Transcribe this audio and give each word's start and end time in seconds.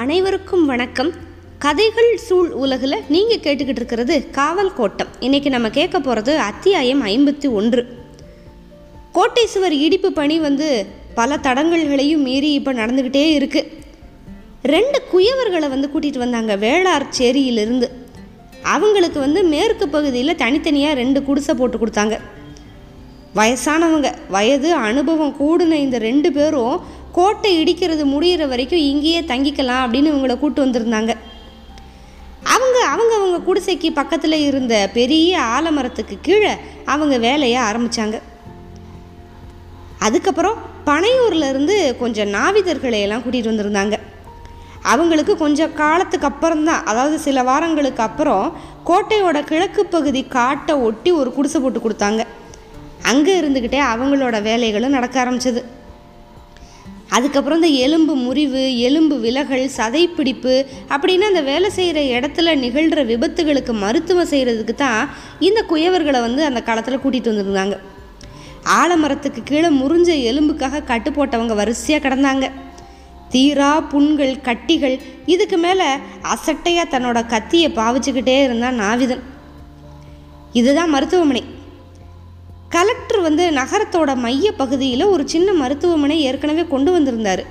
அனைவருக்கும் 0.00 0.64
வணக்கம். 0.66 1.08
கதைகள் 1.58 2.10
சூழ் 2.24 2.50
உலகில் 2.62 3.04
நீங்கள் 3.08 3.40
கேட்டுக்கிட்டு 3.44 3.80
இருக்கிறது 3.80 4.30
காவல் 4.30 4.70
கோட்டம். 4.74 5.08
இன்றைக்கி 5.20 5.48
நம்ம 5.54 5.68
கேட்க 5.70 5.96
போகிறது 6.00 6.32
அத்தியாயம் 6.38 7.02
ஐம்பத்தி 7.06 7.48
ஒன்று. 7.52 7.82
கோட்டை 9.12 9.44
சுவர் 9.46 9.72
இடிப்பு 9.72 10.12
பணி 10.12 10.36
வந்து 10.38 10.68
பல 11.14 11.38
தடங்கல்களையும் 11.46 12.24
மீறி 12.28 12.50
இப்போ 12.52 12.72
நடந்துக்கிட்டே 12.72 13.24
இருக்குது 13.38 13.72
ரெண்டு 14.74 15.00
குயவர்களை 15.12 15.68
வந்து 15.74 15.90
கூட்டிகிட்டு 15.94 16.24
வந்தாங்க 16.26 16.56
வேளார் 16.56 17.12
சேரியிலிருந்து. 17.18 17.88
அவங்களுக்கு 18.76 19.20
வந்து 19.20 19.42
மேற்கு 19.54 19.88
பகுதியில் 19.88 20.40
தனித்தனியாக 20.44 21.00
ரெண்டு 21.02 21.22
குடிசை 21.22 21.54
போட்டு 21.54 21.78
கொடுத்தாங்க. 21.78 22.18
வயசானவங்க 23.38 24.08
வயது 24.34 24.74
அனுபவம் 24.74 25.34
கூடின 25.40 25.76
இந்த 25.86 25.98
ரெண்டு 25.98 26.28
பேரும் 26.32 26.76
கோட்டை 27.18 27.50
இடிக்கிறது 27.62 28.04
முடியிற 28.14 28.42
வரைக்கும் 28.48 28.86
இங்கேயே 28.90 29.20
தங்கிக்கலாம் 29.20 29.82
அப்படின்னு 29.84 30.12
இவங்களை 30.12 30.34
கூட்டு 30.38 30.60
வந்திருந்தாங்க. 30.64 31.12
அவங்க 32.54 32.78
அவங்க 32.94 33.12
அவங்க 33.18 33.38
குடிசைக்கு 33.46 33.88
பக்கத்தில் 34.00 34.36
இருந்த 34.48 34.74
பெரிய 34.98 35.40
ஆலமரத்துக்கு 35.56 36.16
கீழே 36.26 36.52
அவங்க 36.92 37.14
வேலையை 37.26 37.60
ஆரம்பித்தாங்க 37.68 38.16
அதுக்கப்புறம் 40.06 40.58
பனையூர்லேருந்து 40.88 41.76
கொஞ்சம் 42.02 42.30
நாவிதர்களை 42.36 42.98
எல்லாம் 43.06 43.22
கூட்டிகிட்டு 43.22 43.52
வந்திருந்தாங்க. 43.52 43.96
அவங்களுக்கு 44.92 45.32
கொஞ்சம் 45.36 45.74
காலத்துக்கு 45.80 46.26
அப்புறம் 46.26 46.62
தான் 46.64 46.84
அதாவது 46.90 47.16
சில 47.24 47.42
வாரங்களுக்கு 47.48 48.02
அப்புறம் 48.02 48.44
கோட்டையோட 48.86 49.38
கிழக்கு 49.50 49.82
பகுதி 49.94 50.22
காட்டை 50.36 50.74
ஒட்டி 50.88 51.12
ஒரு 51.20 51.32
குடிசை 51.32 51.60
போட்டு 51.60 51.80
கொடுத்தாங்க. 51.80 52.22
அங்கே 53.10 53.34
இருந்துக்கிட்டே 53.40 53.80
அவங்களோட 53.94 54.36
வேலைகளும் 54.48 54.96
நடக்க 54.96 55.16
ஆரம்பிச்சது. 55.24 55.62
அதுக்கப்புறம் 57.16 57.60
இந்த 57.60 57.70
எலும்பு 57.84 58.14
முறிவு 58.14 58.62
எலும்பு 58.78 59.16
விலகல் 59.20 59.64
சதைப்பிடிப்பு 59.76 60.54
அப்படின்னு 60.94 61.28
அந்த 61.30 61.40
வேலை 61.40 61.70
செய்கிற 61.70 62.00
இடத்துல 62.16 62.54
நிகழ்கிற 62.64 63.02
விபத்துகளுக்கு 63.04 63.72
மருத்துவம் 63.84 64.30
செய்கிறதுக்கு 64.32 64.74
தான் 64.74 65.08
இந்த 65.38 65.64
குயவர்களை 65.70 66.20
வந்து 66.20 66.44
அந்த 66.44 66.62
காலத்தில் 66.62 67.02
கூட்டிகிட்டு 67.04 67.32
வந்திருந்தாங்க. 67.32 67.76
ஆலமரத்துக்கு 68.80 69.42
கீழே 69.50 69.68
முறிஞ்ச 69.80 70.08
எலும்புக்காக 70.30 70.84
கட்டு 70.84 71.10
போட்டவங்க 71.10 71.54
வரிசையாக 71.54 72.02
கிடந்தாங்க. 72.04 72.46
தீரா 73.32 73.72
புண்கள் 73.92 74.34
கட்டிகள் 74.48 74.96
இதுக்கு 75.26 75.56
மேலே 75.58 75.86
அசட்டையாக 76.34 76.92
தன்னோட 76.92 77.18
கத்தியை 77.26 77.70
பாவிச்சுக்கிட்டே 77.80 78.36
இருந்தான் 78.44 78.80
நாவிதன். 78.80 79.24
இதுதான் 80.52 80.92
மருத்துவமனை. 80.94 81.42
கலெக்டர் 82.74 83.20
வந்து 83.26 83.44
நகரத்தோட 83.58 84.10
மைய 84.24 84.48
பகுதியில் 84.60 85.04
ஒரு 85.12 85.22
சின்ன 85.32 85.48
மருத்துவமனை 85.60 86.16
ஏற்கனவே 86.28 86.64
கொண்டு 86.72 86.90
வந்திருந்தார். 86.94 87.42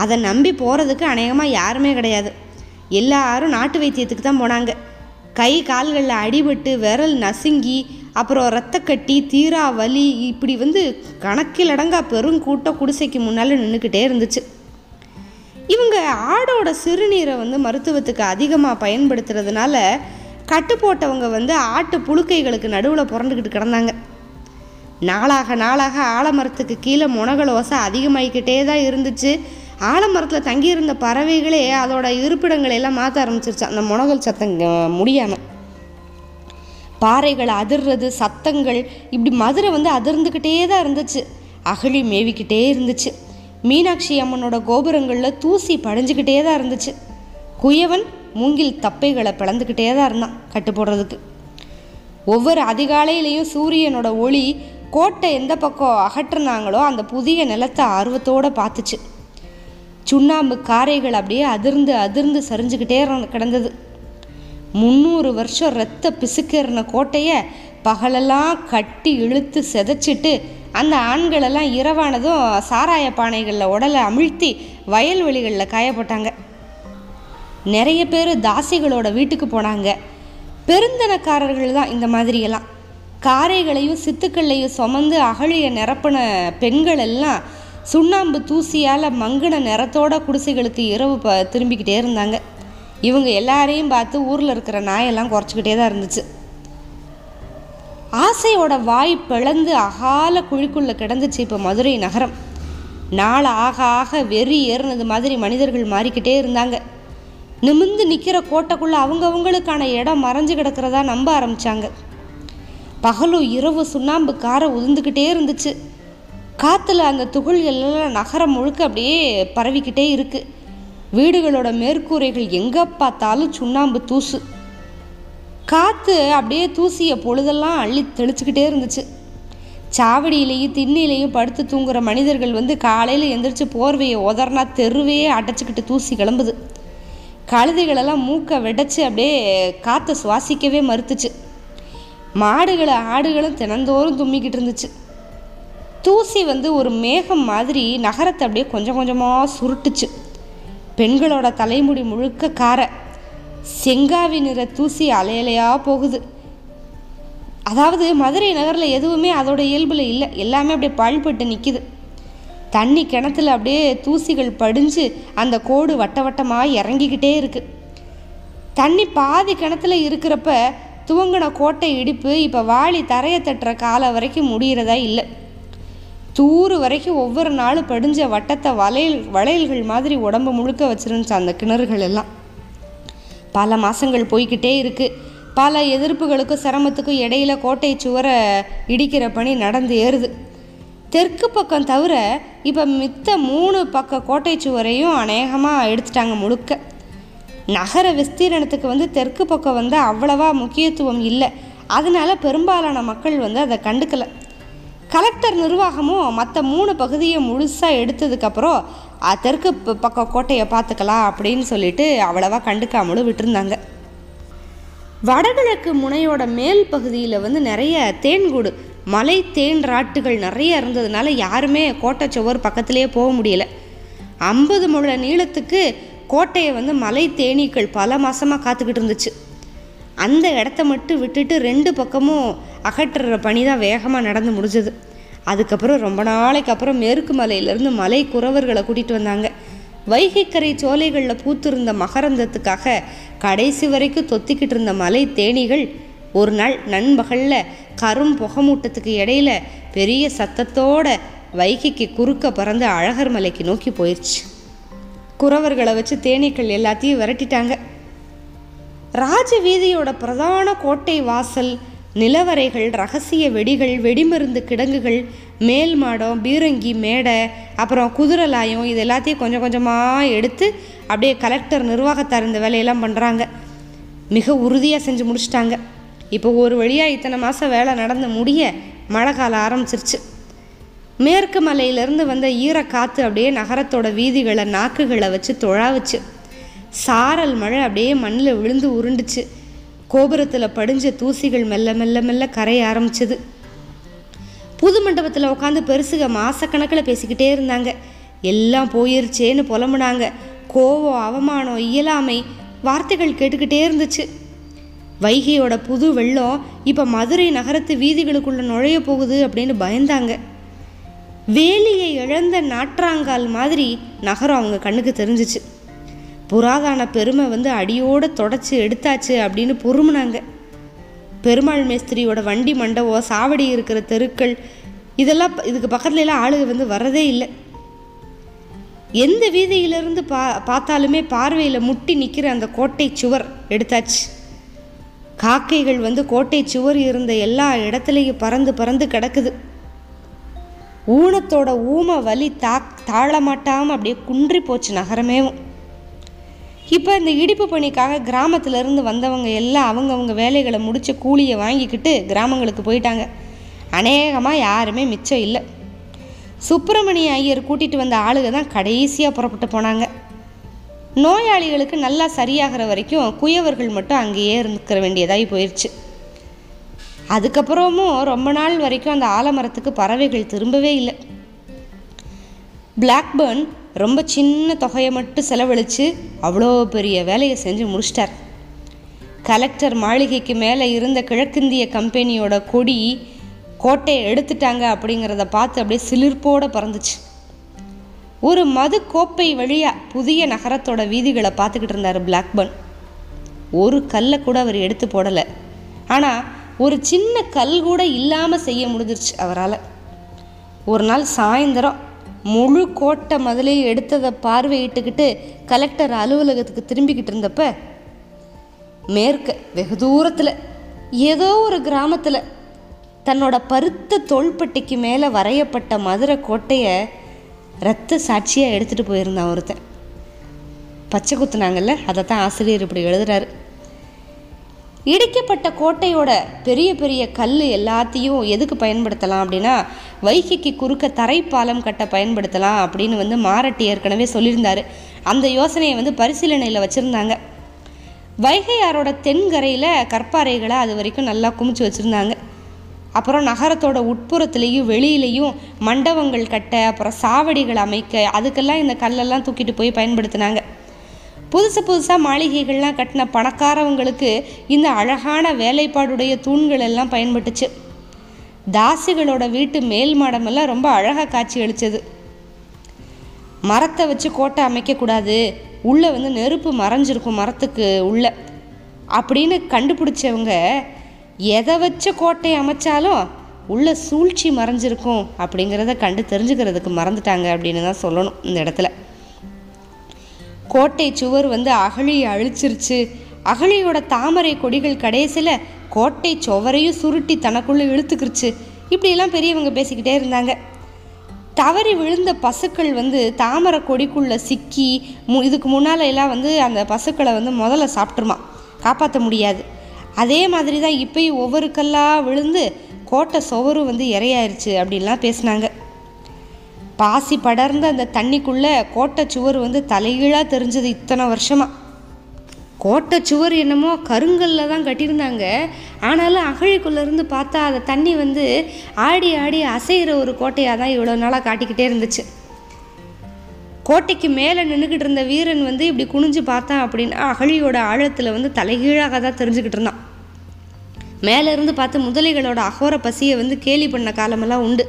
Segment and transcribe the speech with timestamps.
[0.00, 2.30] அதை நம்பி போகிறதுக்கு அநேகமாக யாருமே கிடையாது.
[3.00, 4.72] எல்லாரும் நாட்டு வைத்தியத்துக்கு தான் போனாங்க.
[5.40, 7.78] கை கால்களில் அடிபட்டு விரல் நசுங்கி
[8.20, 10.82] அப்புறம் ரத்தக்கட்டி தீரா வலி இப்படி வந்து
[11.24, 12.00] கணக்கில் அடங்கா
[12.46, 14.42] கூட்டம் குடிசைக்கு முன்னால் நின்றுக்கிட்டே இருந்துச்சு.
[15.74, 15.96] இவங்க
[16.36, 19.76] ஆடோட சிறுநீரை வந்து மருத்துவத்துக்கு அதிகமாக பயன்படுத்துறதுனால
[20.50, 23.92] கட்டு போட்டவங்க வந்து ஆட்டு புழுக்கைகளுக்கு நடுவில் புரண்டுக்கிட்டு கிடந்தாங்க.
[25.10, 29.32] நாளாக நாளாக ஆலமரத்துக்கு கீழே முனகல் ஓசை அதிகமாகிக்கிட்டே தான் இருந்துச்சு.
[29.92, 33.66] ஆலமரத்தில் தங்கியிருந்த பறவைகளே அதோட இருப்பிடங்களை எல்லாம் மாற்ற ஆரம்பிச்சிருச்சு.
[33.70, 34.54] அந்த முனகல் சத்தம்
[34.98, 35.42] முடியாமல்
[37.02, 38.78] பாறைகள் அதிர்றது சத்தங்கள்
[39.14, 41.22] இப்படி மதுரை வந்து அதிர்ந்துக்கிட்டே தான் இருந்துச்சு.
[41.72, 43.10] அகழி மேவிக்கிட்டே இருந்துச்சு.
[43.70, 46.92] மீனாட்சி அம்மனோட கோபுரங்களில் தூசி படைஞ்சிக்கிட்டே தான் இருந்துச்சு.
[47.62, 48.04] குயவன்
[48.40, 51.18] மூங்கில் தப்பைகளை பிளந்துக்கிட்டே தான் இருந்தான் கட்டு போடுறதுக்கு
[52.34, 54.44] ஒவ்வொரு அதிகாலையிலையும் சூரியனோட ஒளி
[54.94, 58.96] கோட்டை எந்த பக்கம் அகற்றுனாங்களோ அந்த புதிய நிலத்தை ஆர்வத்தோடு பார்த்துச்சு.
[60.10, 62.98] சுண்ணாம்பு காரைகள் அப்படியே அதிர்ந்து அதிர்ந்து சரிஞ்சுக்கிட்டே
[63.34, 63.70] கிடந்தது.
[64.80, 67.38] முந்நூறு வருஷம் ரத்த பிசுக்கேறின கோட்டையை
[67.88, 70.32] பகலெல்லாம் கட்டி இழுத்து செதைச்சிட்டு
[70.80, 74.50] அந்த ஆண்களெல்லாம் இரவானதும் சாராய பானைகளில் உடலை அமிழ்த்தி
[74.94, 76.30] வயல்வெளிகளில் காயப்பட்டாங்க
[77.74, 79.90] நிறைய பேர் தாசிகளோட வீட்டுக்கு போனாங்க.
[80.68, 82.66] பெருந்தனக்காரர்கள் தான் இந்த மாதிரியெல்லாம்.
[83.26, 86.16] காரைகளையும் சித்துக்கள்லையும் சுமந்து அகழியை நிரப்பின
[86.62, 87.42] பெண்கள் எல்லாம்
[87.92, 92.36] சுண்ணாம்பு தூசியால் மங்கின நிறத்தோட குடிசைகளுக்கு இரவு ப திரும்பிக்கிட்டே இருந்தாங்க.
[93.08, 96.22] இவங்க எல்லாரையும் பார்த்து ஊரில் இருக்கிற நாயெல்லாம் குறைச்சிக்கிட்டே தான் இருந்துச்சு.
[98.24, 102.34] ஆசையோட வாய் பிளந்து அகால குழிக்குள்ளே கிடந்துச்சு இப்போ மதுரை நகரம்.
[103.20, 106.76] நாள் ஆக ஆக வெறி ஏறினது மாதிரி மனிதர்கள் மாறிக்கிட்டே இருந்தாங்க.
[107.66, 111.86] நிமிந்து நிற்கிற கோட்டைக்குள்ளே அவங்கவங்களுக்கான இடம் மறைஞ்சு கிடக்கிறதா நம்ப ஆரம்பித்தாங்க
[113.04, 115.70] பகலும் இரவு சுண்ணாம்பு காரை உதிர்ந்துக்கிட்டே இருந்துச்சு.
[116.62, 119.18] காற்றுல அந்த துகள் எல்லாம் நகரம் முழுக்க அப்படியே
[119.56, 120.40] பரவிக்கிட்டே இருக்கு.
[121.14, 124.38] வீடுகளோட மேற்கூரைகள் எங்கே பார்த்தாலும் சுண்ணாம்பு தூசு.
[125.66, 129.02] காற்று அப்படியே தூசிய பொழுதெல்லாம் அள்ளி தெளிச்சுக்கிட்டே இருந்துச்சு.
[129.96, 136.54] சாவடியிலையும் திண்ணிலையும் படுத்து தூங்குற மனிதர்கள் வந்து காலையில் எந்திரிச்சு போர்வையை உதறனா தெருவையே அடைச்சிக்கிட்டு தூசி கிளம்புது.
[137.50, 139.34] கழுதைகளெல்லாம் மூக்கை வெடைச்சு அப்படியே
[139.80, 141.30] காற்றை சுவாசிக்கவே மறுத்துச்சு.
[142.42, 144.88] மாடுகளை ஆடுகளும் தினந்தோறும் தும்மிக்கிட்டு இருந்துச்சு.
[146.02, 150.06] தூசி வந்து ஒரு மேகம் மாதிரி நகரத்தை அப்படியே கொஞ்சம் கொஞ்சமாக சுருட்டுச்சு.
[150.98, 152.86] பெண்களோட தலைமுடி முழுக்க காரை.
[153.82, 156.18] செங்காவி நிற தூசி அலையலையாக போகுது.
[157.70, 160.28] அதாவது மதுரை நகரில் எதுவுமே அதோட இயல்பில் இல்லை.
[160.44, 161.80] எல்லாமே அப்படியே பாழ்பட்டு நிற்கிது
[162.70, 165.04] தண்ணி கிணத்துல அப்படியே தூசிகள் படிஞ்சு
[165.34, 167.70] அந்த கோடு வட்ட வட்டமாக இறங்கிக்கிட்டே இருக்குது
[168.74, 170.50] தண்ணி பாதி கிணத்துல இருக்கிறப்ப
[171.08, 175.24] துவங்கின கோட்டை இடிப்பு இப்போ வாளி தரையை தட்டுற காலம் வரைக்கும் முடிகிறதா இல்லை.
[176.38, 182.30] தூறு வரைக்கும் ஒவ்வொரு நாளும் படிஞ்ச வட்டத்தை வளையல் வளையல்கள் மாதிரி உடம்பு முழுக்க வச்சிருந்துச்சு அந்த கிணறுகள் எல்லாம்.
[183.56, 185.16] பல மாதங்கள் போய்கிட்டே இருக்குது
[185.58, 188.38] பல எதிர்ப்புகளுக்கும் சிரமத்துக்கும் இடையில கோட்டை சுவரை
[188.94, 190.28] இடிக்கிற பணி நடந்து ஏறுது.
[191.14, 192.14] தெற்கு பக்கம் தவிர
[192.70, 196.78] இப்போ மித்த மூணு பக்க கோட்டை சுவரையும் அநேகமாக எடுத்துட்டாங்க முழுக்க.
[197.66, 201.50] நகர விஸ்தீரணத்துக்கு வந்து தெற்கு பக்கம் வந்து அவ்வளவா முக்கியத்துவம் இல்லை.
[201.86, 204.28] அதனால பெரும்பாலான மக்கள் வந்து அதை கண்டுக்கலை.
[205.08, 208.84] கலெக்டர் நிர்வாகமும் மற்ற மூணு பகுதியை முழுசாக எடுத்ததுக்கப்புறம்
[209.42, 213.78] தெற்கு ப- பக்கம் கோட்டையை பார்த்துக்கலாம் அப்படின்னு சொல்லிட்டு அவ்வளவா கண்டுக்காமலும் விட்டுருந்தாங்க.
[215.22, 218.72] வடகிழக்கு முனையோட மேல் பகுதியில் வந்து நிறைய தேன்கூடு
[219.04, 223.66] மலை தேன் ராட்டுகள் நிறைய இருந்ததுனால யாருமே கோட்டை சுவர் பக்கத்திலே போக முடியல.
[224.38, 225.94] ஐம்பது முழ நீளத்துக்கு
[226.34, 229.30] கோட்டையை வந்து மலை தேனீக்கள் பல மாதமாக காத்துக்கிட்டு இருந்துச்சு.
[230.24, 232.48] அந்த இடத்த மட்டும் விட்டுட்டு ரெண்டு பக்கமும்
[232.88, 234.90] அகற்றுற பணி தான் வேகமாக நடந்து முடிஞ்சது.
[235.52, 239.48] அதுக்கப்புறம் ரொம்ப நாளைக்கு அப்புறம் மேற்கு மலையிலேருந்து மலை குறவர்களை கூட்டிகிட்டு வந்தாங்க.
[240.12, 242.94] வைகைக்கரை சோலைகளில் பூத்திருந்த மகரந்தத்துக்காக
[243.44, 245.84] கடைசி வரைக்கும் தொத்திக்கிட்டு இருந்த மலை தேனீகள்
[246.40, 247.68] ஒரு நாள் நண்பகலில்
[248.02, 249.50] கரும் புகமூட்டத்துக்கு இடையில
[249.96, 251.06] பெரிய சத்தத்தோட
[251.60, 254.40] வைகைக்கு குறுக்க பறந்து அழகர் மலைக்கு நோக்கி போயிடுச்சு
[255.40, 257.74] குறவர்களை வச்சு தேனீக்கள் எல்லாத்தையும் விரட்டிட்டாங்க.
[259.22, 261.72] ராஜ வீதியோட பிரதான கோட்டை வாசல்
[262.20, 265.18] நிலவரைகள் ரகசிய வெடிகள் வெடிமருந்து கிடங்குகள்
[265.68, 267.38] மேல் மாடம் பீரங்கி மேடை
[267.82, 270.66] அப்புறம் குதிரலாயம் இது எல்லாத்தையும் கொஞ்சம் கொஞ்சமாக எடுத்து
[271.10, 273.44] அப்படியே கலெக்டர் நிர்வாகத்தார் இந்த வேலையெல்லாம் பண்ணுறாங்க
[274.36, 275.74] மிக உறுதியாக செஞ்சு முடிச்சிட்டாங்க.
[276.36, 278.70] இப்போ ஒரு வழியாக இத்தனை மாதம் வேலை நடந்து முடிய
[279.16, 280.18] மழை காலம் ஆரம்பிச்சிருச்சு.
[281.18, 286.20] மேற்கு மலையிலேருந்து வந்த ஈரக்காற்று அப்படியே நகரத்தோட வீதிகளை நாக்குகளை வச்சு தொழாவுச்சு.
[286.90, 289.46] சாரல் மழை அப்படியே மண்ணில் விழுந்து உருண்டுச்சு.
[290.08, 293.38] கோபுரத்தில் படிஞ்ச தூசிகள் மெல்ல மெல்ல மெல்ல கரைய ஆரம்பிச்சது.
[294.76, 297.94] புது மண்டபத்தில் உட்காந்து பெருசுக மாசக்கணக்கில் பேசிக்கிட்டே இருந்தாங்க.
[298.42, 300.30] எல்லாம் போயிருச்சேன்னு புலம்புனாங்க.
[300.74, 302.44] கோவம் அவமானம் இயலாமை
[302.82, 304.28] வார்த்தைகள் கேட்டுக்கிட்டே இருந்துச்சு.
[305.22, 310.38] வைகையோட புது வெள்ளம் இப்போ மதுரை நகரத்து வீதிகளுக்குள்ளே நுழைய போகுது அப்படின்னு பயந்தாங்க.
[311.52, 315.62] வேலியை இழந்த நாற்றாங்கால் மாதிரி நகரம் அவங்க கண்ணுக்கு தெரிஞ்சிச்சு.
[316.50, 320.42] புராதான பெருமை வந்து அடியோடு தொடச்சி எடுத்தாச்சு அப்படின்னு பொறுமுனாங்க.
[321.42, 324.58] பெருமாள் மேஸ்திரியோட வண்டி மண்டபம் சாவடி இருக்கிற தெருக்கள்
[325.16, 327.50] இதெல்லாம் ப- இதுக்கு பக்கத்துல எல்லாம் வந்து வர்றதே இல்லை.
[329.12, 334.30] எந்த வீதியிலிருந்து பா பார்த்தாலுமே பார்வையில் முட்டி நிற்கிற அந்த கோட்டை சுவர் எடுத்தாச்சு.
[335.36, 339.52] காக்கைகள் வந்து கோட்டை சுவர் இருந்த எல்லா இடத்துலையும் பறந்து பறந்து கிடக்குது.
[341.12, 345.58] ஊனத்தோட ஊம வலி தா தாழமாட்டாமல் அப்படியே குன்றி போச்சு நகரமேவும்
[346.90, 353.28] இப்போ இந்த இடிப்பு பணிக்காக கிராமத்திலேருந்து வந்தவங்க எல்லாம் அவங்கவுங்க வேலைகளை முடிச்சு கூலியை வாங்கிக்கிட்டு கிராமங்களுக்கு போயிட்டாங்க.
[353.90, 355.62] அநேகமாக யாருமே மிச்சம் இல்லை.
[356.58, 360.08] சுப்பிரமணிய ஐயர் கூட்டிகிட்டு வந்த ஆளுங்க தான் கடைசியாக புறப்பட்டு போனாங்க.
[361.14, 365.90] நோயாளிகளுக்கு நல்லா சரியாகிற வரைக்கும் குயவர்கள் மட்டும் அங்கேயே இருந்துக்கிற வேண்டியதாகி போயிடுச்சு
[367.28, 371.14] அதுக்கப்புறமும் ரொம்ப நாள் வரைக்கும் அந்த ஆலமரத்துக்கு பறவைகள் திரும்பவே இல்லை.
[373.00, 373.62] பிளாக்பர்ன்
[374.02, 376.04] ரொம்ப சின்ன தொகையை மட்டும் செலவழித்து
[376.42, 378.32] அவ்வளோ பெரிய வேலையை செஞ்சு முடிச்சிட்டார்.
[379.42, 382.96] கலெக்டர் மாளிகைக்கு மேலே இருந்த கிழக்கிந்திய கம்பெனியோட கொடி
[383.78, 387.16] கோட்டையை எடுத்துட்டாங்க அப்படிங்கிறத பார்த்து அப்படியே சிலிர்ப்போடு பறந்துச்சு.
[388.40, 392.72] ஒரு மது கோப்பை வழியாக புதிய நகரத்தோட வீதிகளை பார்த்துக்கிட்டு இருந்தார் பிளாக்பர்ன்
[393.70, 395.44] ஒரு கல்லை கூட அவர் எடுத்து போடலை.
[396.08, 396.44] ஆனால்
[396.78, 399.78] ஒரு சின்ன கல் கூட இல்லாமல் செய்ய முடிஞ்சிருச்சு அவரால்.
[400.84, 402.00] ஒரு நாள் சாயந்தரம்
[402.42, 407.74] முழு கோட்டை முதலையும் எடுத்ததை பார்வையிட்டுக்கிட்டு கலெக்டர் அலுவலகத்துக்கு திரும்பிக்கிட்டு இருந்தப்ப
[409.06, 410.52] மேற்க வெகு தூரத்தில்
[411.10, 412.42] ஏதோ ஒரு கிராமத்தில்
[413.24, 417.04] தன்னோட பருத்த தோள்பட்டிக்கு மேலே வரையப்பட்ட மதுரை கோட்டையை
[417.78, 419.82] ரத்த சாட்சியாக எடுத்துகிட்டு போயிருந்தான் ஒருத்தன்.
[421.08, 423.46] பச்சை குத்துனாங்கல்ல அதை தான் ஆசிரியர் இப்படி எழுதுறாரு.
[425.12, 426.30] இடிக்கப்பட்ட கோட்டையோட
[426.66, 429.74] பெரிய பெரிய கல் எல்லாத்தையும் எதுக்கு பயன்படுத்தலாம் அப்படின்னா
[430.26, 434.80] வைகைக்கு குறுக்க தரைப்பாலம் கட்ட பயன்படுத்தலாம் அப்படின்னு வந்து மாரட்டி ஏற்கனவே சொல்லியிருந்தார்.
[435.22, 437.34] அந்த யோசனையை வந்து பரிசீலனையில் வச்சுருந்தாங்க.
[438.44, 442.34] வைகையாரோட தென்கரையில் கற்பாறைகளை அது வரைக்கும் நல்லா குமிச்சு வச்சுருந்தாங்க.
[443.12, 450.62] அப்புறம் நகரத்தோட உட்புறத்துலேயும் வெளியிலையும் மண்டபங்கள் கட்ட அப்புறம் சாவடிகள் அமைக்க அதுக்கெல்லாம் இந்த கல்லெல்லாம் தூக்கிட்டு போய் பயன்படுத்தினாங்க.
[451.54, 454.30] புதுசு புதுசாக மாளிகைகள்லாம் கட்டின பணக்காரவங்களுக்கு
[454.74, 457.66] இந்த அழகான வேலைப்பாடுடைய தூண்கள் எல்லாம் பயன்பட்டுச்சு.
[458.76, 461.98] தாசிகளோட வீட்டு மேல் மாடமெல்லாம் ரொம்ப அழகாக காட்சி அளிச்சது.
[463.70, 465.36] மரத்தை வச்சு கோட்டை அமைக்கக்கூடாது
[465.90, 468.34] உள்ளே வந்து நெருப்பு மறைஞ்சிருக்கும் மரத்துக்கு உள்ள
[469.18, 470.52] அப்படின்னு கண்டுபிடிச்சவங்க
[471.58, 473.22] எதை வச்ச கோட்டை அமைச்சாலும்
[473.74, 478.88] உள்ள சூழ்ச்சி மறைஞ்சிருக்கும் அப்படிங்கிறத கண்டு தெரிஞ்சுக்கிறதுக்கு மறந்துட்டாங்க அப்படின்னு தான் சொல்லணும் இந்த இடத்துல.
[480.68, 483.08] கோட்டை சுவர் வந்து அகழி அழிச்சிருச்சு.
[483.44, 488.54] அகழியோட தாமரை கொடிகள் கடைசியில் கோட்டை சுவரையும் சுருட்டி தனக்குள்ளே இழுத்துக்கிருச்சு.
[488.88, 490.56] இப்படியெல்லாம் பெரியவங்க பேசிக்கிட்டே இருந்தாங்க.
[491.54, 497.50] தவறி விழுந்த பசுக்கள் வந்து தாமரை கொடிக்குள்ளே சிக்கி மு இதுக்கு முன்னால் எல்லாம் வந்து அந்த பசுக்களை வந்து
[497.64, 498.36] முதல்ல சாப்பிட்ருமா
[498.80, 499.64] காப்பாற்ற முடியாது.
[500.14, 505.70] அதே மாதிரி தான் இப்பயும் ஒவ்வொரு கல்லாக விழுந்து கோட்டை சுவரும் வந்து இறையாயிருச்சு அப்படின்லாம் பேசினாங்க.
[507.00, 511.82] பாசி படர்ந்த அந்த தண்ணிக்குள்ளே கோட்டை சுவர் வந்து தலைகீழாக தெரிஞ்சது இத்தனை வருஷமாக
[512.84, 515.44] கோட்டை சுவர் என்னமோ கருங்கல்ல தான் கட்டியிருந்தாங்க.
[516.08, 518.44] ஆனாலும் அகழிக்குள்ளேருந்து பார்த்தா அந்த தண்ணி வந்து
[519.08, 522.22] ஆடி ஆடி அசைகிற ஒரு கோட்டையாக தான் இவ்வளோ நாளாக காட்டிக்கிட்டே இருந்துச்சு.
[523.88, 529.38] கோட்டைக்கு மேலே நின்றுக்கிட்டு இருந்த வீரன் வந்து இப்படி குனிஞ்சு பார்த்தான் அப்படின்னா அகழியோட ஆழத்தில் வந்து தலைகீழாக தான்
[529.40, 530.00] தெரிஞ்சுக்கிட்டு இருந்தான்.
[531.28, 534.86] மேலேருந்து பார்த்து முதலைகளோட அகோர பசியை வந்து கேலி பண்ண காலமெல்லாம் உண்டு.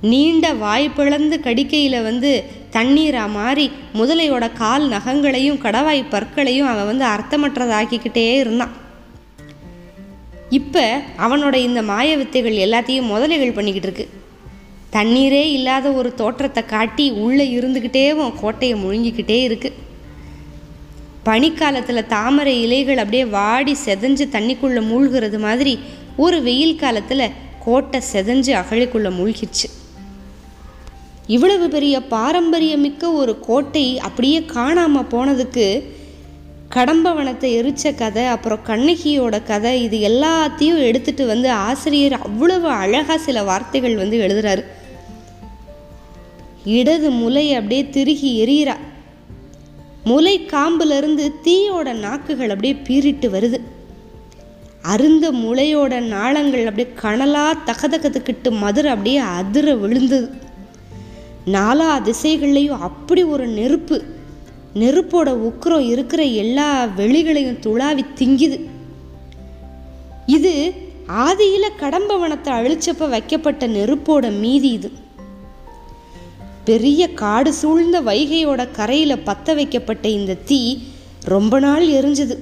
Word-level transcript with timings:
நீண்ட 0.00 0.54
வாய் 0.54 0.90
பிளந்து 0.90 1.40
கடிக்கையில் 1.40 2.02
வந்து 2.02 2.44
தண்ணீராக 2.70 3.28
மாறி 3.28 3.70
முதலையோட 3.94 4.52
கால் 4.52 4.88
நகங்களையும் 4.88 5.58
கடவாய் 5.58 6.02
பற்களையும் 6.10 6.68
அவன் 6.68 6.86
வந்து 6.86 7.04
அர்த்தமற்றதாக்கிக்கிட்டே 7.04 8.34
இருந்தான். 8.34 8.70
இப்போ 10.48 11.00
அவனோட 11.18 11.54
இந்த 11.54 11.82
மாய 11.82 12.16
வித்தைகள் 12.16 12.52
எல்லாத்தையும் 12.52 13.10
முதலைகள் 13.10 13.54
பண்ணிக்கிட்டு 13.54 13.88
இருக்கு. 13.88 14.08
தண்ணீரே 14.92 15.52
இல்லாத 15.52 15.90
ஒரு 15.90 16.14
தோற்றத்தை 16.14 16.64
காட்டி 16.64 17.10
உள்ளே 17.10 17.58
இருந்துக்கிட்டேவும் 17.58 18.32
கோட்டையை 18.40 18.84
முழுங்கிக்கிட்டே 18.84 19.42
இருக்கு. 19.42 19.72
பனிக்காலத்தில் 21.24 22.06
தாமரை 22.06 22.62
இலைகள் 22.62 22.98
அப்படியே 22.98 23.24
வாடி 23.24 23.76
செதஞ்சு 23.84 24.26
தண்ணிக்குள்ளே 24.32 24.82
மூழ்கிறது 24.90 25.38
மாதிரி 25.38 25.78
ஒரு 26.16 26.42
வெயில் 26.42 26.76
காலத்தில் 26.76 27.32
கோட்டை 27.64 28.00
செதஞ்சு 28.12 28.52
அகழிக்குள்ளே 28.52 29.10
மூழ்கிடுச்சு 29.16 29.68
இவ்வளவு 31.28 31.68
பெரிய 31.68 32.00
பாரம்பரியமிக்க 32.10 33.14
ஒரு 33.14 33.40
கோட்டை 33.40 33.98
அப்படியே 33.98 34.44
காணாமல் 34.44 35.10
போனதுக்கு 35.10 35.82
கடம்பவனத்தை 36.74 37.48
எரிச்ச 37.62 37.94
கதை 37.94 38.24
அப்புறம் 38.24 38.64
கண்ணகியோட 38.66 39.42
கதை 39.44 39.82
இது 39.82 39.98
எல்லாத்தையும் 40.08 40.80
எடுத்துகிட்டு 40.88 41.26
வந்து 41.26 41.50
ஆசிரியர் 41.50 42.12
அவ்வளவு 42.12 42.68
அழகாக 42.68 43.18
சில 43.18 43.42
வார்த்தைகள் 43.42 43.96
வந்து 43.96 44.16
எழுதுறாரு. 44.18 44.64
இடது 46.64 47.10
முலை 47.10 47.54
அப்படியே 47.54 47.90
திருகி 47.90 48.30
எரியிறா. 48.44 48.76
முலை 50.04 50.34
காம்புலேருந்து 50.40 51.32
தீயோட 51.44 51.92
நாக்குகள் 51.92 52.50
அப்படியே 52.50 52.74
பீறிட்டு 52.88 53.28
வருது. 53.36 53.60
அருந்த 54.82 55.32
முளையோட 55.32 56.00
நாளங்கள் 56.00 56.66
அப்படியே 56.66 56.90
கனலாக 56.94 57.72
தகதகத்துக்கிட்டு 57.72 58.50
மதுரை 58.50 58.90
அப்படியே 58.90 59.16
அதிர 59.16 59.74
விழுந்தது. 59.74 60.46
நாலா 61.52 61.90
திசைகள்லேயும் 61.98 62.78
அப்படி 62.78 63.22
ஒரு 63.22 63.46
நெருப்பு. 63.46 64.02
நெருப்போட 64.74 65.28
உக்கரம் 65.48 65.86
இருக்கிற 65.86 66.22
எல்லா 66.22 66.84
வெளிகளையும் 66.96 67.60
துளாவி 67.60 68.04
திங்குது. 68.18 68.58
இது 70.26 70.72
ஆதியில 71.08 71.68
கடம்பவனத்தை 71.78 72.52
அழிச்சப்ப 72.52 73.08
வைக்கப்பட்ட 73.08 73.66
நெருப்போட 73.66 74.38
மீதி 74.38 74.68
இது. 74.68 74.92
பெரிய 76.64 77.12
காடு 77.12 77.52
சூழ்ந்த 77.52 78.00
வைகையோட 78.00 78.70
கரையில் 78.70 79.22
பத்த 79.26 79.54
வைக்கப்பட்ட 79.54 80.08
இந்த 80.08 80.34
தீ 80.34 80.78
ரொம்ப 81.24 81.58
நாள் 81.58 81.86
எரிஞ்சது. 81.88 82.36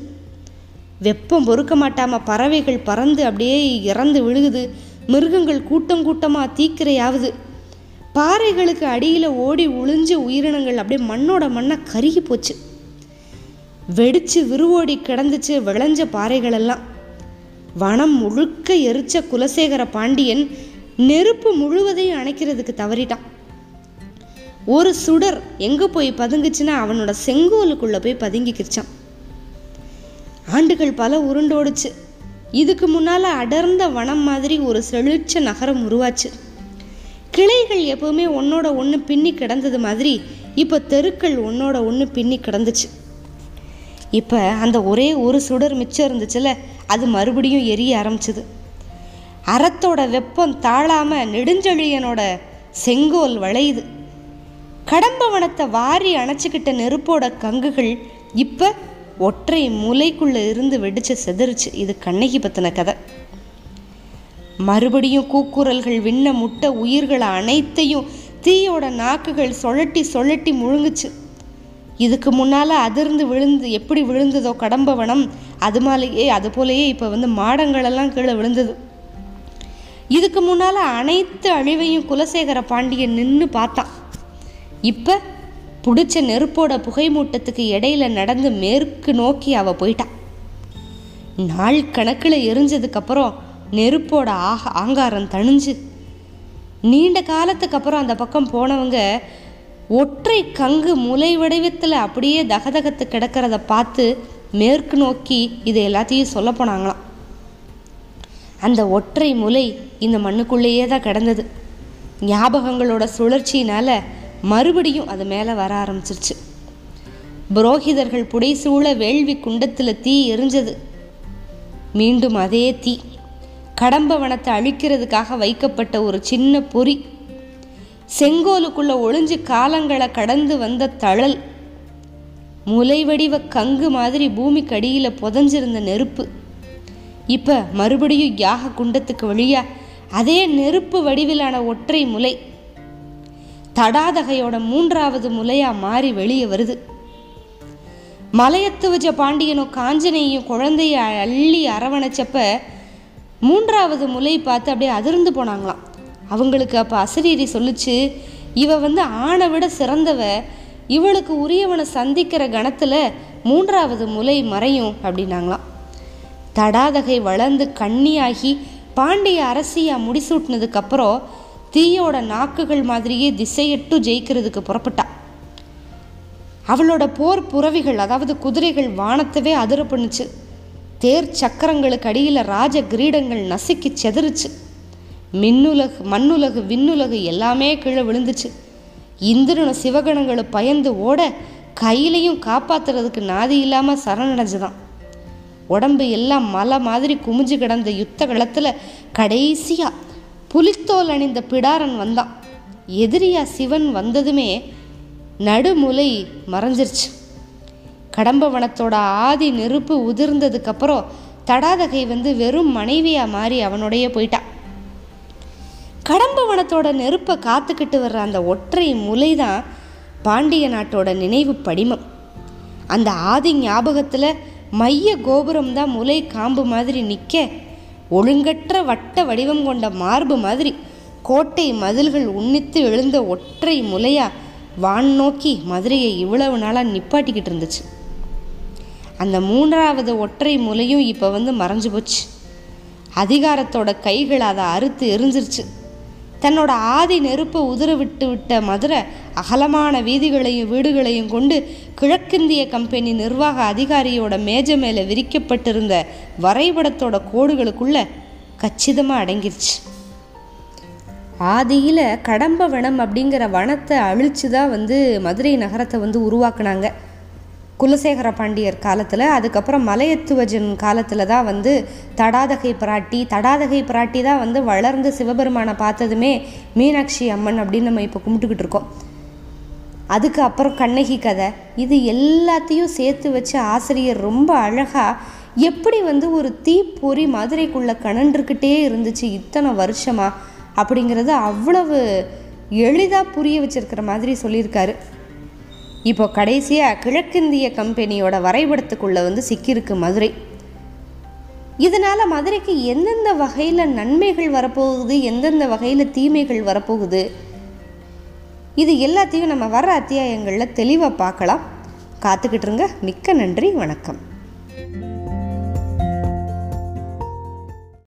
வெப்பம் 1.01 1.45
பொறுக்க 1.45 1.77
மாட்டாம 1.77 2.21
பறவைகள் 2.25 2.79
பறந்து 2.79 3.25
அப்படியே 3.25 3.83
இறந்து 3.83 4.21
விழுகுது. 4.23 4.69
மிருகங்கள் 5.07 5.63
கூட்டம் 5.63 6.03
கூட்டமாக 6.03 6.63
தீக்கிரையாவது. 6.63 7.33
பாறைகளுக்கு 8.17 8.87
அடியில் 8.87 9.27
ஓடி 9.27 9.69
உளிஞ்ச 9.69 10.13
உயிரினங்கள் 10.13 10.77
அப்படியே 10.77 11.09
மண்ணோட 11.09 11.51
மண்ணை 11.51 11.77
கருகி 11.93 12.21
போச்சு. 12.21 12.57
வெடிச்சு 13.97 14.41
விருவோடி 14.49 14.95
கிடந்துச்சு 15.03 15.55
விளைஞ்ச 15.67 16.05
பாறைகளெல்லாம். 16.13 16.83
வனம் 17.79 18.17
முழுக்க 18.17 18.75
எரிச்ச 18.75 19.25
குலசேகர 19.33 19.87
பாண்டியன் 19.91 20.51
நெருப்பு 20.97 21.53
முழுவதையும் 21.53 22.23
அணைக்கிறதுக்கு 22.23 22.73
தவறிட்டான். 22.77 23.25
ஒரு 24.67 24.95
சுடர் 24.95 25.43
எங்கே 25.59 25.87
போய் 25.87 26.13
பதுங்குச்சுன்னா 26.13 26.75
அவனோட 26.85 27.13
செங்கோலுக்குள்ளே 27.27 28.01
போய் 28.01 28.23
பதுங்கிக்கிச்சான். 28.25 28.91
ஆண்டுகள் 30.53 30.93
பல 30.93 31.21
உருண்டோடுச்சு. 31.21 31.93
இதுக்கு 32.53 32.89
முன்னால் 32.89 33.23
அடர்ந்த 33.23 33.89
வனம் 33.89 34.25
மாதிரி 34.31 34.59
ஒரு 34.59 34.83
செழிச்ச 34.91 35.41
நகரம் 35.41 35.91
உருவாச்சு. 35.91 36.29
கிளைகள் 37.37 37.83
எப்பவுமே 37.95 38.25
ஒன்றோட 38.39 38.67
ஒன்று 38.81 38.99
பின்னி 39.09 39.31
கிடந்தது 39.35 39.79
மாதிரி 39.87 40.13
இப்போ 40.63 40.77
தெருக்கள் 40.93 41.37
ஒன்றோட 41.49 41.77
ஒன்று 41.89 42.05
பின்னி 42.17 42.37
கிடந்துச்சு. 42.47 42.87
இப்போ 44.19 44.39
அந்த 44.65 44.79
ஒரே 44.91 45.09
ஒரு 45.27 45.39
சுடர் 45.47 45.75
மிச்சம் 45.75 46.07
இருந்துச்சுல 46.09 46.51
அது 46.93 47.05
மறுபடியும் 47.15 47.65
எரிய 47.73 47.93
ஆரம்பிச்சுது. 48.03 48.43
அறத்தோட 49.55 50.01
வெப்பம் 50.15 50.55
தாழாமல் 50.59 51.31
நெடுஞ்செழியனோட 51.35 52.21
செங்கோல் 52.85 53.37
வளையுது. 53.45 53.83
கடம்பவனத்தை 54.91 55.65
வாரி 55.77 56.13
அணைச்சிக்கிட்ட 56.23 56.73
நெருப்போட 56.81 57.25
கங்குகள் 57.45 57.93
இப்போ 58.45 58.69
ஒற்றை 59.29 59.63
முலைக்குள்ளே 59.85 60.43
இருந்து 60.53 60.79
வெடிச்சு 60.79 61.15
செதறிச்சு. 61.27 61.69
இது 61.83 61.93
கண்ணகி 61.99 62.39
பற்றின 62.39 62.73
கதை. 62.79 62.95
மறுபடியும் 64.59 65.31
கூக்குரல்கள் 65.33 66.01
விண்ண 66.01 66.33
முட்ட 66.33 66.73
உயிர்களை 66.73 67.29
அனைத்தையும் 67.29 68.07
தீயோட 68.43 68.91
நாக்குகள் 68.91 69.53
சுழட்டி 69.63 70.03
சுழட்டி 70.13 70.53
முழுங்குச்சு. 70.53 71.09
இதுக்கு 71.99 72.33
முன்னால் 72.33 72.69
அதிர்ந்து 72.69 73.27
விழுந்து 73.27 73.71
எப்படி 73.71 74.03
விழுந்ததோ 74.03 74.53
கடம்பவனம் 74.61 75.29
அது 75.59 75.81
மேலேயே 75.81 76.29
அது 76.29 76.49
போலயே 76.49 76.87
இப்போ 76.87 77.09
வந்து 77.09 77.29
மாடங்களெல்லாம் 77.29 78.13
கீழே 78.13 78.35
விழுந்தது. 78.35 78.77
இதுக்கு 80.09 80.41
முன்னால் 80.41 80.75
அனைத்து 80.75 81.51
அழிவையும் 81.53 82.09
குலசேகர 82.09 82.61
பாண்டியன் 82.61 83.15
நின்று 83.15 83.49
பார்த்தான். 83.49 83.89
இப்போ 84.83 85.21
பிடிச்ச 85.87 86.21
நெருப்போட 86.21 86.81
புகை 86.81 87.11
மூட்டத்துக்கு 87.11 87.65
இடையில 87.77 88.09
நடந்து 88.09 88.51
மேற்கு 88.51 89.15
நோக்கி 89.15 89.55
அவள் 89.55 89.81
போயிட்டான் 89.81 90.15
நாள் 91.37 91.91
கணக்கில் 91.91 92.45
எரிஞ்சதுக்கப்புறம் 92.51 93.35
நெருப்போட 93.73 94.27
ஆக 94.29 94.71
ஆங்காரம் 94.71 95.29
தணிஞ்சு. 95.29 95.77
நீண்ட 96.83 97.23
காலத்துக்கு 97.23 97.77
அப்புறம் 97.77 98.01
அந்த 98.01 98.15
பக்கம் 98.15 98.51
போனவங்க 98.51 99.19
ஒற்றை 99.89 100.45
கங்கு 100.45 100.95
முலை 100.95 101.37
வடிவத்தில் 101.37 101.93
அப்படியே 101.93 102.45
தகதகத்து 102.45 103.05
கிடக்கிறத 103.11 103.61
பார்த்து 103.67 104.19
மேற்கு 104.53 104.97
நோக்கி 104.97 105.59
இதை 105.65 105.87
எல்லாத்தையும் 105.87 106.23
சொல்ல 106.23 106.51
போனாங்களாம். 106.51 107.05
அந்த 108.61 108.89
ஒற்றை 108.89 109.35
முலை 109.35 109.79
இந்த 109.99 110.19
மண்ணுக்குள்ளேயே 110.19 110.87
தான் 110.87 111.01
கிடந்தது. 111.01 111.47
ஞாபகங்களோட 112.21 113.09
சுழற்சியினால் 113.19 114.03
மறுபடியும் 114.43 115.09
அது 115.09 115.25
மேலே 115.25 115.53
வர 115.53 115.75
ஆரம்பிச்சிருச்சு. 115.75 116.37
புரோகிதர்கள் 117.55 118.29
புடைசூழ 118.29 118.97
வேள்வி 118.97 119.37
குண்டத்தில் 119.37 120.01
தீ 120.01 120.33
எரிஞ்சது. 120.33 120.77
மீண்டும் 121.93 122.35
அதே 122.35 122.79
தீ. 122.79 122.99
கடம்பவனத்தை 123.81 124.51
அழிக்கிறதுக்காக 124.59 125.37
வைக்கப்பட்ட 125.37 126.03
ஒரு 126.03 126.19
சின்ன 126.23 126.61
பொறி. 126.75 126.95
செங்கோலுக்குள்ள 128.19 128.93
ஒளிஞ்சு 129.07 129.37
காலங்களை 129.53 130.11
கடந்து 130.11 130.59
வந்த 130.59 130.93
தழல். 131.05 131.37
முலைவடிவ 132.67 133.41
கங்கு 133.55 133.89
மாதிரி 133.89 134.27
பூமிக்கு 134.29 134.75
அடியில் 134.75 135.19
புதஞ்சிருந்த 135.23 135.81
நெருப்பு. 135.81 136.25
இப்போ 137.27 137.57
மறுபடியும் 137.73 138.37
யாக 138.37 138.71
குண்டத்துக்கு 138.79 139.25
வழியா 139.33 139.63
அதே 140.11 140.39
நெருப்பு 140.47 140.99
வடிவிலான 141.03 141.57
ஒற்றை 141.65 142.03
முலை 142.07 142.33
தடாதகையோட 143.75 144.57
மூன்றாவது 144.61 145.29
முலையா 145.31 145.71
மாறி 145.79 146.13
வெளியே 146.13 146.45
வருது. 146.45 146.75
மலையத்து 148.33 148.87
வச்ச 148.91 149.09
பாண்டியனும் 149.13 149.75
காஞ்சனையும் 149.77 150.49
குழந்தைய 150.53 150.95
அள்ளி 151.25 151.61
அரவணைச்சப்ப 151.69 152.39
மூன்றாவது 153.41 154.07
முலை 154.07 154.39
பார்த்து 154.39 154.71
அப்படியே 154.71 154.91
அதிர்ந்து 154.91 155.31
போனாங்களாம். 155.31 155.83
அவங்களுக்கு 156.29 156.79
அப்போ 156.79 157.05
அசரீரி 157.05 157.47
சொல்லுச்சு 157.53 158.13
இவ 158.55 158.77
வந்து 158.77 159.03
ஆணை 159.03 159.49
விட 159.49 159.71
சிறந்தவ. 159.79 160.43
இவளுக்கு 160.87 161.39
உரியவனை 161.41 161.85
சந்திக்கிற 161.85 162.49
கணத்தில் 162.49 163.13
மூன்றாவது 163.43 164.07
முலை 164.07 164.43
மறையும் 164.43 164.95
அப்படின்னாங்களாம். 165.05 165.65
தடாதகை 166.55 167.23
வளர்ந்து 167.23 167.73
கண்ணியாகி 167.79 168.59
பாண்டிய 168.95 169.45
அரசியாக 169.45 170.05
முடிசூட்டினதுக்கப்புறம் 170.07 171.23
தீயோட 171.73 172.21
நாக்குகள் 172.21 172.83
மாதிரியே 172.83 173.31
திசையிட்டு 173.31 173.97
ஜெயிக்கிறதுக்கு 173.99 174.61
புறப்பட்டா. 174.69 175.05
அவளோட 176.69 177.11
போர் 177.15 177.47
புறவிகள் 177.47 177.99
அதாவது 177.99 178.39
குதிரைகள் 178.39 178.91
வானத்தவே 178.91 179.53
அதிர 179.53 179.83
பண்ணுச்சு 179.83 180.25
தேர் 181.07 181.31
சக்கரங்களுக்கு 181.31 182.09
அடியில் 182.09 182.39
ராஜ 182.45 182.81
கிரீடங்கள் 182.83 183.43
நசுக்கி 183.53 183.89
செதறுச்சு. 184.03 184.49
மின்னுலகு 185.43 185.99
மண்ணுலகு 186.13 186.61
விண்ணுலகு 186.71 187.23
எல்லாமே 187.23 187.79
கீழே 187.79 188.01
விழுந்துச்சு. 188.01 188.49
இந்திரனும் 189.21 189.81
சிவகணங்களை 189.83 190.45
பயந்து 190.51 190.91
ஓட 191.01 191.33
கையிலையும் 191.81 192.41
காப்பாத்துறதுக்கு 192.47 193.21
நாதி 193.31 193.57
இல்லாமல் 193.65 194.01
சரணடைஞ்சுதான். 194.05 194.77
உடம்பு 195.67 196.11
எல்லாம் 196.11 196.47
மலை 196.51 196.79
மாதிரி 196.79 197.19
குமிஞ்சு 197.27 197.59
கிடந்த 197.59 197.91
யுத்த 197.91 198.27
களத்தில் 198.27 198.79
கடைசியாக 199.13 199.95
புலித்தோல் 200.49 201.09
அணிந்த 201.09 201.43
பிடாரன் 201.51 201.97
வந்தான். 201.97 202.33
எதிரியா 203.05 203.43
சிவன் 203.43 203.93
வந்ததுமே 203.93 204.51
நடுமுலை 205.39 206.11
மறைஞ்சிருச்சு. 206.53 207.07
கடம்பவனத்தோட 208.17 208.95
ஆதி 209.29 209.51
நெருப்பு 209.51 210.13
உதிர்ந்ததுக்கப்புறம் 210.13 211.07
தடாதகை 211.49 212.07
வந்து 212.07 212.37
வெறும் 212.37 212.71
மனைவியாக 212.73 213.33
மாறி 213.37 213.61
அவனுடைய 213.61 214.09
போயிட்டான் 214.09 214.47
கடம்பவனத்தோட 216.09 216.93
நெருப்பை 216.93 217.35
காத்துக்கிட்டு 217.37 217.99
வர்ற 218.03 218.19
அந்த 218.27 218.39
ஒற்றை 218.43 218.95
முலை 218.95 219.31
தான் 219.37 219.65
பாண்டிய 220.23 220.69
நாட்டோட 220.69 221.09
நினைவு 221.15 221.55
படிமம். 221.55 222.05
அந்த 222.87 223.11
ஆதி 223.33 223.53
ஞாபகத்தில் 223.55 224.39
மைய 224.71 225.09
கோபுரம் 225.17 225.73
தான் 225.73 225.91
முலை 225.91 226.27
காம்பு 226.27 226.65
மாதிரி 226.65 227.01
நிற்க 227.03 227.35
ஒழுங்கற்ற 228.11 228.85
வட்ட 228.85 229.25
வடிவம் 229.25 229.65
கொண்ட 229.65 229.91
மார்பு 229.91 230.37
மாதிரி 230.37 230.73
கோட்டை 231.23 231.73
மதில்கள் 231.73 232.27
உன்னித்து 232.39 232.81
எழுந்த 232.83 233.25
ஒற்றை 233.25 233.77
முலையாக 233.83 234.37
வான் 234.77 235.11
நோக்கி 235.11 235.53
மதுரையை 235.65 236.19
இவ்வளவு 236.19 236.59
நாளாக 236.59 236.89
நிப்பாட்டிக்கிட்டு 236.89 237.51
இருந்துச்சு. 237.51 237.83
அந்த 239.23 239.41
மூன்றாவது 239.41 240.19
ஒற்றை 240.19 240.55
முலையும் 240.59 241.05
இப்போ 241.13 241.29
வந்து 241.31 241.53
மறைஞ்சு 241.53 241.91
போச்சு. 241.95 242.23
அதிகாரத்தோட 243.23 244.01
கைகள் 244.01 244.41
அதை 244.41 244.65
அறுத்து 244.65 245.05
எரிஞ்சிருச்சு. 245.17 245.65
தன்னோட 246.43 246.71
ஆதி 246.97 247.17
நெருப்பை 247.21 247.61
உதிர 247.73 247.91
விட்டு 247.97 248.27
விட்ட 248.29 248.61
மதுரை 248.61 248.99
அகலமான 249.41 250.01
வீதிகளையும் 250.03 250.71
வீடுகளையும் 250.73 251.31
கொண்டு 251.35 251.57
கிழக்கிந்திய 252.01 252.63
கம்பெனி 252.69 253.13
நிர்வாக 253.13 253.59
அதிகாரியோட 253.73 254.35
மேஜை 254.49 254.77
மேலே 254.77 255.03
விரிக்கப்பட்டிருந்த 255.03 255.95
வரைபடத்தோட 256.45 257.19
கோடுகளுக்குள்ள 257.33 258.07
கச்சிதமாக 258.63 259.23
அடங்கிருச்சு. 259.25 259.75
ஆதியில் 261.55 262.05
கடம்ப 262.29 262.69
வனம் 262.75 262.99
அப்படிங்கிற 262.99 263.45
வனத்தை 263.51 263.97
அழிச்சு 264.11 264.47
தான் 264.51 264.71
வந்து 264.71 265.21
மதுரை 265.21 265.57
நகரத்தை 265.57 266.01
வந்து 266.01 266.19
உருவாக்குனாங்க. 266.29 266.87
குலசேகர 267.81 268.29
பாண்டியர் 268.39 268.79
காலத்தில் 268.85 269.25
அதுக்கப்புறம் 269.37 269.87
மலையத்துவஜன் 269.89 270.69
காலத்தில் 270.83 271.29
தான் 271.33 271.49
வந்து 271.49 271.73
தடாதகை 272.21 272.71
பிராட்டி 272.83 273.19
தடாதகை 273.33 273.81
பிராட்டி 273.91 274.21
தான் 274.29 274.41
வந்து 274.45 274.59
வளர்ந்து 274.71 275.11
சிவபெருமானை 275.19 275.75
பார்த்ததுமே 275.83 276.31
மீனாட்சி 276.79 277.27
அம்மன் 277.35 277.61
அப்படின்னு 277.63 277.89
நம்ம 277.91 278.05
இப்போ 278.07 278.21
கும்பிட்டுக்கிட்டு 278.27 278.65
இருக்கோம். 278.65 278.87
அதுக்கு 280.15 280.41
அப்புறம் 280.49 280.79
கண்ணகி 280.81 281.19
கதை. 281.27 281.49
இது 281.85 281.97
எல்லாத்தையும் 282.15 282.95
சேர்த்து 282.99 283.31
வச்ச 283.37 283.53
ஆசிரியர் 283.75 284.25
ரொம்ப 284.29 284.51
அழகாக 284.67 285.17
எப்படி 285.71 285.99
வந்து 286.11 286.27
ஒரு 286.39 286.49
தீப்பொறி 286.69 287.27
மதுரைக்குள்ளே 287.37 287.95
கணன்றுக்கிட்டே 288.07 288.73
இருந்துச்சு 288.87 289.27
இத்தனை 289.39 289.71
வருஷமா 289.83 290.29
அப்படிங்கிறது 290.81 291.33
அவ்வளவு 291.51 291.99
எளிதாக 292.87 293.33
புரிய 293.37 293.57
வச்சிருக்கிற 293.63 294.03
மாதிரி 294.11 294.33
சொல்லியிருக்காரு. 294.45 294.95
இப்போ 296.11 296.25
கடைசியாக 296.29 296.99
கிழக்கிந்திய 297.05 297.67
கம்பெனியோட 297.79 298.37
வரைபடத்துக்குள்ளே 298.47 299.23
வந்து 299.29 299.43
சிக்கியிருக்கு 299.49 299.95
மதுரை. 299.95 300.29
இதனால் 301.87 302.31
மதுரைக்கு 302.35 302.75
எந்தெந்த 302.93 303.33
வகையில் 303.33 303.83
நன்மைகள் 303.99 304.51
வரப்போகுது 304.51 305.17
எந்தெந்த 305.31 305.67
வகையில் 305.67 306.11
தீமைகள் 306.11 306.63
வரப்போகுது 306.65 307.23
இது 308.83 308.93
எல்லாத்தையும் 309.09 309.53
நம்ம 309.53 309.67
வர 309.67 309.87
அத்தியாயங்களில் 310.01 310.73
தெளிவாக 310.73 311.19
பார்க்கலாம். 311.25 311.63
காத்துக்கிட்டு 312.25 312.67
இருங்க. 312.69 312.87
மிக்க 313.01 313.33
நன்றி. 313.33 313.71
வணக்கம். 313.83 314.19